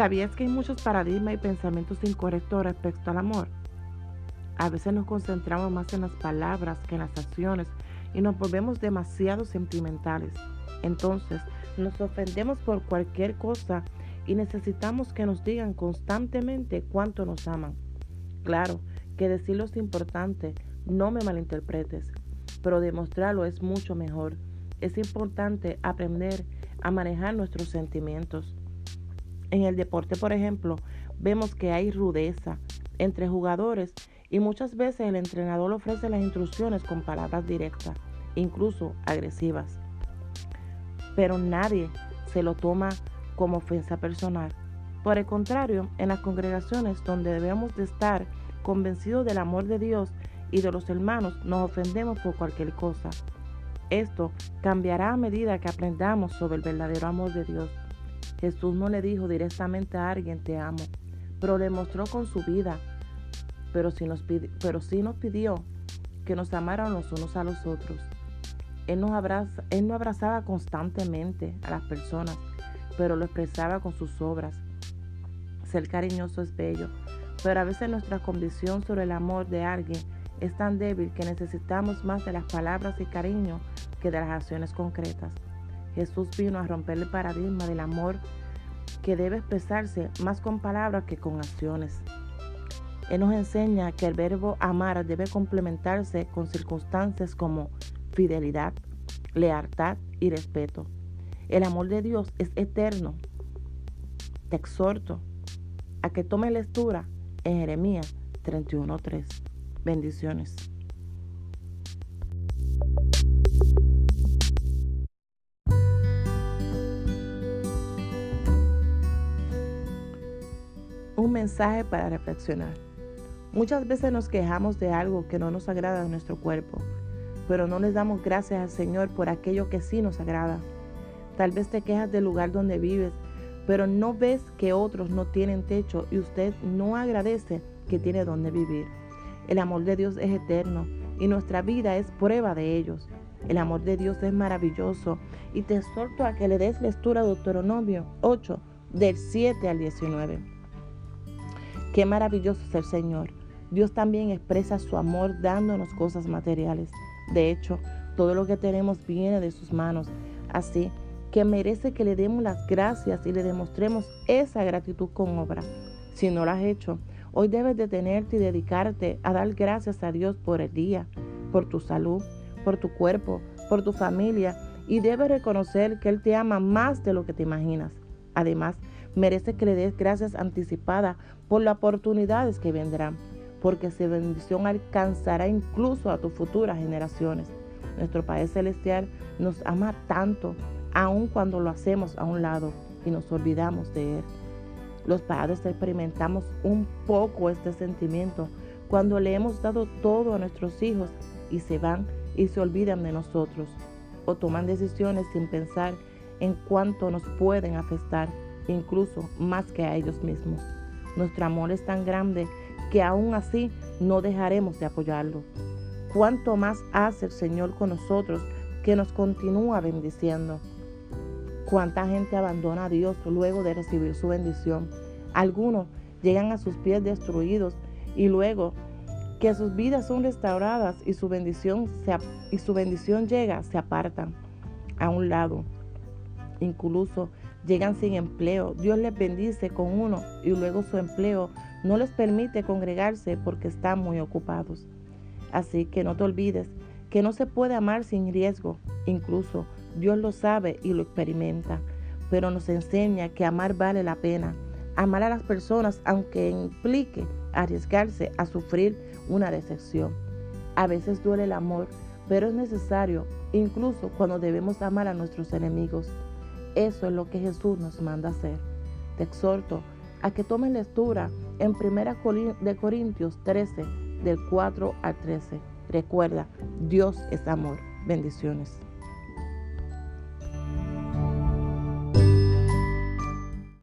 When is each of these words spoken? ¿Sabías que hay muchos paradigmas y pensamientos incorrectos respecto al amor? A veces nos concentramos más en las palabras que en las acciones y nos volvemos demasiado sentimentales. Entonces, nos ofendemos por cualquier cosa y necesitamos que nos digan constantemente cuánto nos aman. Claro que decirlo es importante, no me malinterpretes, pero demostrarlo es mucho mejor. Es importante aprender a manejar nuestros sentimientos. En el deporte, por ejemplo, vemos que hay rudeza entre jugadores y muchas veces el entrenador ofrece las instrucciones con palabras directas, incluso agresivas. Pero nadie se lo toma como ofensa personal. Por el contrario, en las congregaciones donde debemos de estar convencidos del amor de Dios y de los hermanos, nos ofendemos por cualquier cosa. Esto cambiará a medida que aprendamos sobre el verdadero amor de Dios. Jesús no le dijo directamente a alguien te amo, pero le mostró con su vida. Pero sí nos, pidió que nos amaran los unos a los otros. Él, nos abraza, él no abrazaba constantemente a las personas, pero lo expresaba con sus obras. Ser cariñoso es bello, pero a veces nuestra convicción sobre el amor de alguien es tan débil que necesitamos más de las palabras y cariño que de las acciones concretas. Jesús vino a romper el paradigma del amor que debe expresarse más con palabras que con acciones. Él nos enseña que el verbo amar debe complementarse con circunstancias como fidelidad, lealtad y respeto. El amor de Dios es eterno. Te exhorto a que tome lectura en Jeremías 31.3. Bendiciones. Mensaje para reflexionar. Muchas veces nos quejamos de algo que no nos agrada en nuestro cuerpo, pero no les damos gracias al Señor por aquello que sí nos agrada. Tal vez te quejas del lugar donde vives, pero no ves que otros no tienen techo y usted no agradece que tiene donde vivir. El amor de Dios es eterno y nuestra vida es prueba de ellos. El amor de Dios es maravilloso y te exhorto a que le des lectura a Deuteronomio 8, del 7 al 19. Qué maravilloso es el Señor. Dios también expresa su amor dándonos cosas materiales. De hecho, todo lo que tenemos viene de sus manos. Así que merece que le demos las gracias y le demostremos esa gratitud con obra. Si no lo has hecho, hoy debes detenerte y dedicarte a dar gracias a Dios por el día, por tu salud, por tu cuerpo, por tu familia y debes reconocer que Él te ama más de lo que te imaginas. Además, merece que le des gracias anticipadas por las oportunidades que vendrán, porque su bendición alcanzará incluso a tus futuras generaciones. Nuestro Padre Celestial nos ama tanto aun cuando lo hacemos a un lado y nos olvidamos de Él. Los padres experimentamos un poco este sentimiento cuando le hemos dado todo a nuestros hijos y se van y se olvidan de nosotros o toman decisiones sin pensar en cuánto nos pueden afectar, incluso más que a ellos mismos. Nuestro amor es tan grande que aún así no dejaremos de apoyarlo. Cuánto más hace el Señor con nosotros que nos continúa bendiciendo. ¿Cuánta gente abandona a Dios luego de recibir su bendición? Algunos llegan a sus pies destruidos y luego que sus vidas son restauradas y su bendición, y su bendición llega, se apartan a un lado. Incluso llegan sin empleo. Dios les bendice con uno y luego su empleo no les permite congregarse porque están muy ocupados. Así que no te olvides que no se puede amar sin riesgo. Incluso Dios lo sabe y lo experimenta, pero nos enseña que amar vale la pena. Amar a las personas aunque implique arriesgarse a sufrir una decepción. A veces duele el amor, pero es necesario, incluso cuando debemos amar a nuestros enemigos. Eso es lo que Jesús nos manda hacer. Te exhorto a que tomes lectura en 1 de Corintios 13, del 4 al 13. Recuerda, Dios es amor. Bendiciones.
¿Sabías 0.00 0.34
que 0.34 0.44
hay 0.44 0.48
muchos 0.48 0.80
paradigmas 0.80 1.34
y 1.34 1.36
pensamientos 1.36 1.98
incorrectos 2.02 2.64
respecto 2.64 3.10
al 3.10 3.18
amor? 3.18 3.48
A 4.56 4.70
veces 4.70 4.94
nos 4.94 5.04
concentramos 5.04 5.70
más 5.70 5.92
en 5.92 6.00
las 6.00 6.12
palabras 6.12 6.78
que 6.88 6.94
en 6.94 7.02
las 7.02 7.10
acciones 7.18 7.68
y 8.14 8.22
nos 8.22 8.38
volvemos 8.38 8.80
demasiado 8.80 9.44
sentimentales. 9.44 10.32
Entonces, 10.82 11.42
nos 11.76 12.00
ofendemos 12.00 12.58
por 12.60 12.82
cualquier 12.84 13.34
cosa 13.34 13.84
y 14.26 14.36
necesitamos 14.36 15.12
que 15.12 15.26
nos 15.26 15.44
digan 15.44 15.74
constantemente 15.74 16.80
cuánto 16.80 17.26
nos 17.26 17.46
aman. 17.46 17.74
Claro 18.42 18.80
que 19.18 19.28
decirlo 19.28 19.64
es 19.64 19.76
importante, 19.76 20.54
no 20.86 21.10
me 21.10 21.22
malinterpretes, 21.22 22.10
pero 22.62 22.80
demostrarlo 22.80 23.44
es 23.44 23.60
mucho 23.60 23.94
mejor. 23.94 24.38
Es 24.80 24.96
importante 24.96 25.78
aprender 25.82 26.46
a 26.80 26.90
manejar 26.90 27.36
nuestros 27.36 27.68
sentimientos. 27.68 28.54
En 29.50 29.62
el 29.62 29.76
deporte, 29.76 30.16
por 30.16 30.32
ejemplo, 30.32 30.76
vemos 31.18 31.54
que 31.54 31.72
hay 31.72 31.90
rudeza 31.90 32.58
entre 32.98 33.28
jugadores 33.28 33.94
y 34.28 34.38
muchas 34.38 34.76
veces 34.76 35.08
el 35.08 35.16
entrenador 35.16 35.72
ofrece 35.72 36.08
las 36.08 36.20
instrucciones 36.20 36.84
con 36.84 37.02
palabras 37.02 37.46
directas, 37.46 37.96
incluso 38.36 38.94
agresivas. 39.06 39.80
Pero 41.16 41.36
nadie 41.36 41.90
se 42.26 42.42
lo 42.42 42.54
toma 42.54 42.90
como 43.34 43.56
ofensa 43.56 43.96
personal. 43.96 44.54
Por 45.02 45.18
el 45.18 45.26
contrario, 45.26 45.88
en 45.98 46.08
las 46.08 46.20
congregaciones 46.20 47.02
donde 47.04 47.32
debemos 47.32 47.74
de 47.74 47.84
estar 47.84 48.26
convencidos 48.62 49.24
del 49.24 49.38
amor 49.38 49.64
de 49.64 49.78
Dios 49.78 50.12
y 50.52 50.60
de 50.60 50.70
los 50.70 50.88
hermanos, 50.90 51.44
nos 51.44 51.70
ofendemos 51.70 52.20
por 52.20 52.36
cualquier 52.36 52.72
cosa. 52.72 53.10
Esto 53.88 54.30
cambiará 54.62 55.12
a 55.12 55.16
medida 55.16 55.58
que 55.58 55.68
aprendamos 55.68 56.32
sobre 56.32 56.56
el 56.56 56.62
verdadero 56.62 57.08
amor 57.08 57.32
de 57.32 57.44
Dios. 57.44 57.70
Jesús 58.40 58.74
no 58.74 58.88
le 58.88 59.02
dijo 59.02 59.28
directamente 59.28 59.98
a 59.98 60.10
alguien 60.10 60.42
te 60.42 60.58
amo, 60.58 60.82
pero 61.40 61.58
le 61.58 61.70
mostró 61.70 62.04
con 62.06 62.26
su 62.26 62.42
vida. 62.42 62.78
Pero 63.72 63.90
sí 63.90 64.06
nos, 64.06 64.22
pidió 64.22 65.54
que 66.24 66.34
nos 66.34 66.52
amaran 66.52 66.92
los 66.92 67.12
unos 67.12 67.36
a 67.36 67.44
los 67.44 67.66
otros. 67.66 67.98
Él, 68.86 69.00
nos 69.00 69.12
abraza, 69.12 69.62
él 69.70 69.86
no 69.86 69.94
abrazaba 69.94 70.42
constantemente 70.42 71.54
a 71.62 71.70
las 71.70 71.82
personas, 71.82 72.36
pero 72.96 73.14
lo 73.14 73.26
expresaba 73.26 73.80
con 73.80 73.92
sus 73.92 74.20
obras. 74.20 74.56
Ser 75.64 75.88
cariñoso 75.88 76.42
es 76.42 76.56
bello, 76.56 76.88
pero 77.44 77.60
a 77.60 77.64
veces 77.64 77.88
nuestra 77.88 78.18
convicción 78.18 78.82
sobre 78.82 79.04
el 79.04 79.12
amor 79.12 79.46
de 79.48 79.64
alguien 79.64 80.00
es 80.40 80.56
tan 80.56 80.78
débil 80.78 81.12
que 81.12 81.24
necesitamos 81.24 82.04
más 82.04 82.24
de 82.24 82.32
las 82.32 82.44
palabras 82.44 83.00
y 83.00 83.04
cariño 83.04 83.60
que 84.00 84.10
de 84.10 84.18
las 84.18 84.30
acciones 84.30 84.72
concretas. 84.72 85.30
Jesús 85.94 86.28
vino 86.36 86.58
a 86.58 86.66
romper 86.66 86.98
el 86.98 87.10
paradigma 87.10 87.66
del 87.66 87.80
amor 87.80 88.18
que 89.02 89.16
debe 89.16 89.38
expresarse 89.38 90.10
más 90.22 90.40
con 90.40 90.60
palabras 90.60 91.04
que 91.04 91.16
con 91.16 91.36
acciones. 91.36 92.00
Él 93.10 93.20
nos 93.20 93.34
enseña 93.34 93.92
que 93.92 94.06
el 94.06 94.14
verbo 94.14 94.56
amar 94.60 95.04
debe 95.04 95.26
complementarse 95.26 96.26
con 96.26 96.46
circunstancias 96.46 97.34
como 97.34 97.70
fidelidad, 98.12 98.72
lealtad 99.34 99.96
y 100.20 100.30
respeto. 100.30 100.86
El 101.48 101.64
amor 101.64 101.88
de 101.88 102.02
Dios 102.02 102.32
es 102.38 102.52
eterno. 102.54 103.14
Te 104.48 104.56
exhorto 104.56 105.20
a 106.02 106.10
que 106.10 106.22
tome 106.22 106.50
lectura 106.50 107.08
en 107.44 107.58
Jeremías 107.58 108.14
31.3. 108.44 109.26
Bendiciones. 109.84 110.70
Mensaje 121.40 121.86
para 121.86 122.10
reflexionar. 122.10 122.74
Muchas 123.52 123.88
veces 123.88 124.12
nos 124.12 124.28
quejamos 124.28 124.78
de 124.78 124.92
algo 124.92 125.26
que 125.26 125.38
no 125.38 125.50
nos 125.50 125.70
agrada 125.70 126.04
en 126.04 126.10
nuestro 126.10 126.36
cuerpo, 126.36 126.78
pero 127.48 127.66
no 127.66 127.78
les 127.78 127.94
damos 127.94 128.22
gracias 128.22 128.60
al 128.60 128.68
Señor 128.68 129.08
por 129.08 129.30
aquello 129.30 129.70
que 129.70 129.80
sí 129.80 130.02
nos 130.02 130.20
agrada. 130.20 130.58
Tal 131.38 131.50
vez 131.52 131.68
te 131.68 131.80
quejas 131.80 132.12
del 132.12 132.24
lugar 132.24 132.52
donde 132.52 132.78
vives, 132.78 133.14
pero 133.66 133.86
no 133.86 134.12
ves 134.12 134.42
que 134.58 134.74
otros 134.74 135.08
no 135.08 135.24
tienen 135.24 135.62
techo 135.62 136.06
y 136.10 136.18
usted 136.18 136.52
no 136.62 136.94
agradece 136.94 137.62
que 137.88 137.98
tiene 137.98 138.26
donde 138.26 138.50
vivir. 138.50 138.84
El 139.48 139.60
amor 139.60 139.84
de 139.84 139.96
Dios 139.96 140.18
es 140.18 140.30
eterno 140.30 140.86
y 141.18 141.26
nuestra 141.26 141.62
vida 141.62 141.96
es 141.96 142.10
prueba 142.18 142.54
de 142.54 142.76
ellos. 142.76 143.08
El 143.48 143.56
amor 143.56 143.80
de 143.80 143.96
Dios 143.96 144.22
es 144.22 144.34
maravilloso 144.34 145.18
y 145.54 145.62
te 145.62 145.76
exhorto 145.76 146.22
a 146.26 146.34
que 146.34 146.48
le 146.48 146.58
des 146.58 146.82
lectura 146.82 147.22
a 147.22 147.24
Deuteronomio 147.24 148.04
8, 148.20 148.60
del 148.92 149.16
7 149.16 149.68
al 149.70 149.78
19. 149.78 150.59
Qué 151.92 152.06
maravilloso 152.06 152.60
es 152.68 152.74
el 152.74 152.84
Señor. 152.84 153.30
Dios 153.70 153.92
también 153.92 154.30
expresa 154.30 154.78
su 154.78 154.96
amor 154.96 155.40
dándonos 155.40 155.92
cosas 155.94 156.26
materiales. 156.26 156.90
De 157.32 157.50
hecho, 157.50 157.78
todo 158.16 158.34
lo 158.34 158.46
que 158.46 158.56
tenemos 158.56 159.06
viene 159.06 159.40
de 159.40 159.50
sus 159.50 159.72
manos. 159.72 160.08
Así 160.52 160.90
que 161.30 161.44
merece 161.44 161.92
que 161.92 162.04
le 162.04 162.16
demos 162.16 162.42
las 162.42 162.66
gracias 162.66 163.26
y 163.26 163.32
le 163.32 163.42
demostremos 163.42 164.08
esa 164.28 164.62
gratitud 164.64 165.08
con 165.12 165.38
obra. 165.38 165.62
Si 166.14 166.30
no 166.30 166.44
lo 166.44 166.50
has 166.50 166.62
hecho, 166.62 166.98
hoy 167.32 167.48
debes 167.48 167.76
detenerte 167.76 168.36
y 168.36 168.40
dedicarte 168.40 169.18
a 169.22 169.32
dar 169.32 169.54
gracias 169.54 170.02
a 170.02 170.12
Dios 170.12 170.36
por 170.36 170.60
el 170.60 170.72
día, 170.72 171.06
por 171.50 171.68
tu 171.68 171.80
salud, 171.80 172.22
por 172.64 172.76
tu 172.76 172.92
cuerpo, 172.94 173.40
por 173.68 173.82
tu 173.82 173.92
familia 173.92 174.56
y 174.86 175.00
debes 175.00 175.28
reconocer 175.28 175.98
que 176.00 176.08
Él 176.08 176.22
te 176.22 176.34
ama 176.34 176.60
más 176.60 177.04
de 177.04 177.14
lo 177.14 177.24
que 177.24 177.32
te 177.32 177.44
imaginas. 177.44 177.92
Además, 178.40 178.74
merece 179.14 179.54
que 179.54 179.66
le 179.66 179.74
des 179.74 179.96
gracias 179.96 180.34
anticipadas 180.34 181.16
por 181.46 181.60
las 181.60 181.76
oportunidades 181.76 182.58
que 182.58 182.72
vendrán, 182.72 183.18
porque 183.60 183.90
su 183.90 184.08
bendición 184.08 184.66
alcanzará 184.66 185.46
incluso 185.46 186.10
a 186.10 186.18
tus 186.18 186.32
futuras 186.32 186.78
generaciones. 186.78 187.48
Nuestro 187.98 188.24
Padre 188.24 188.46
Celestial 188.46 189.08
nos 189.38 189.60
ama 189.66 189.94
tanto 190.06 190.54
aun 190.94 191.26
cuando 191.26 191.60
lo 191.60 191.68
hacemos 191.68 192.16
a 192.16 192.24
un 192.24 192.40
lado 192.40 192.72
y 193.04 193.10
nos 193.10 193.30
olvidamos 193.30 193.92
de 193.92 194.18
Él. 194.18 194.24
Los 195.06 195.20
padres 195.20 195.64
experimentamos 195.66 196.44
un 196.62 196.86
poco 197.06 197.50
este 197.50 197.72
sentimiento 197.72 198.48
cuando 198.88 199.20
le 199.20 199.34
hemos 199.34 199.60
dado 199.60 199.86
todo 200.02 200.34
a 200.34 200.38
nuestros 200.38 200.82
hijos 200.82 201.10
y 201.50 201.60
se 201.60 201.78
van 201.78 202.06
y 202.36 202.48
se 202.48 202.60
olvidan 202.60 203.02
de 203.02 203.12
nosotros 203.12 203.68
o 204.24 204.34
toman 204.34 204.66
decisiones 204.66 205.26
sin 205.32 205.48
pensar 205.48 205.94
en 206.40 206.54
cuánto 206.68 207.10
nos 207.10 207.22
pueden 207.38 207.76
afectar, 207.76 208.28
incluso 208.68 209.28
más 209.38 209.70
que 209.72 209.84
a 209.84 209.96
ellos 209.96 210.22
mismos. 210.22 210.60
Nuestro 211.16 211.46
amor 211.46 211.70
es 211.70 211.84
tan 211.84 212.04
grande 212.04 212.46
que 212.90 213.02
aún 213.02 213.34
así 213.34 213.70
no 214.00 214.20
dejaremos 214.20 214.80
de 214.80 214.86
apoyarlo. 214.86 215.42
Cuánto 216.12 216.56
más 216.56 216.78
hace 216.92 217.26
el 217.26 217.32
Señor 217.32 217.74
con 217.76 217.90
nosotros 217.90 218.42
que 218.82 218.96
nos 218.96 219.12
continúa 219.12 219.80
bendiciendo. 219.80 220.60
¿Cuánta 221.66 222.06
gente 222.06 222.36
abandona 222.36 222.86
a 222.86 222.88
Dios 222.88 223.16
luego 223.24 223.62
de 223.62 223.74
recibir 223.74 224.14
su 224.14 224.28
bendición? 224.28 224.90
Algunos 225.34 225.86
llegan 226.22 226.50
a 226.50 226.58
sus 226.58 226.74
pies 226.76 227.04
destruidos 227.04 227.76
y 228.16 228.28
luego 228.28 228.72
que 229.38 229.54
sus 229.54 229.74
vidas 229.74 230.06
son 230.06 230.22
restauradas 230.22 230.96
y 231.06 231.14
su 231.14 231.28
bendición, 231.28 231.88
y 232.50 232.58
su 232.58 232.74
bendición 232.74 233.26
llega, 233.26 233.62
se 233.62 233.78
apartan 233.78 234.34
a 234.98 235.08
un 235.08 235.28
lado. 235.28 235.64
Incluso 236.60 237.30
llegan 237.66 237.96
sin 237.96 238.14
empleo. 238.14 238.74
Dios 238.74 238.98
les 238.98 239.14
bendice 239.14 239.70
con 239.70 239.98
uno 239.98 240.22
y 240.44 240.50
luego 240.50 240.82
su 240.82 240.98
empleo 240.98 241.50
no 241.84 241.96
les 241.96 242.10
permite 242.10 242.62
congregarse 242.62 243.36
porque 243.36 243.68
están 243.68 243.98
muy 243.98 244.20
ocupados. 244.20 244.86
Así 245.52 245.86
que 245.86 246.04
no 246.04 246.16
te 246.16 246.24
olvides 246.24 246.68
que 247.10 247.22
no 247.22 247.32
se 247.32 247.46
puede 247.46 247.74
amar 247.74 248.04
sin 248.04 248.32
riesgo. 248.32 248.78
Incluso 249.06 249.66
Dios 249.98 250.16
lo 250.18 250.32
sabe 250.32 250.78
y 250.82 250.92
lo 250.92 251.02
experimenta, 251.02 251.80
pero 252.30 252.50
nos 252.50 252.68
enseña 252.68 253.30
que 253.30 253.44
amar 253.44 253.74
vale 253.74 254.02
la 254.02 254.16
pena. 254.16 254.54
Amar 254.96 255.24
a 255.24 255.28
las 255.28 255.42
personas 255.42 256.00
aunque 256.04 256.50
implique 256.50 257.26
arriesgarse 257.52 258.30
a 258.38 258.46
sufrir 258.46 258.96
una 259.28 259.50
decepción. 259.50 260.12
A 260.76 260.86
veces 260.86 261.22
duele 261.22 261.44
el 261.44 261.52
amor, 261.52 261.88
pero 262.28 262.46
es 262.46 262.54
necesario, 262.54 263.26
incluso 263.52 264.10
cuando 264.16 264.38
debemos 264.38 264.80
amar 264.82 265.08
a 265.08 265.14
nuestros 265.14 265.52
enemigos. 265.52 266.08
Eso 266.74 267.06
es 267.06 267.12
lo 267.12 267.28
que 267.28 267.38
Jesús 267.38 267.78
nos 267.78 268.00
manda 268.00 268.30
hacer. 268.30 268.58
Te 269.16 269.24
exhorto 269.24 269.82
a 270.22 270.30
que 270.30 270.44
tomes 270.44 270.72
lectura 270.72 271.30
en 271.58 271.74
1 271.74 272.56
de 272.60 272.76
Corintios 272.76 273.38
13, 273.44 273.84
del 274.24 274.38
4 274.48 274.94
al 275.02 275.18
13. 275.20 275.60
Recuerda, 275.88 276.46
Dios 276.88 277.16
es 277.30 277.46
amor. 277.48 277.78
Bendiciones. 278.06 278.89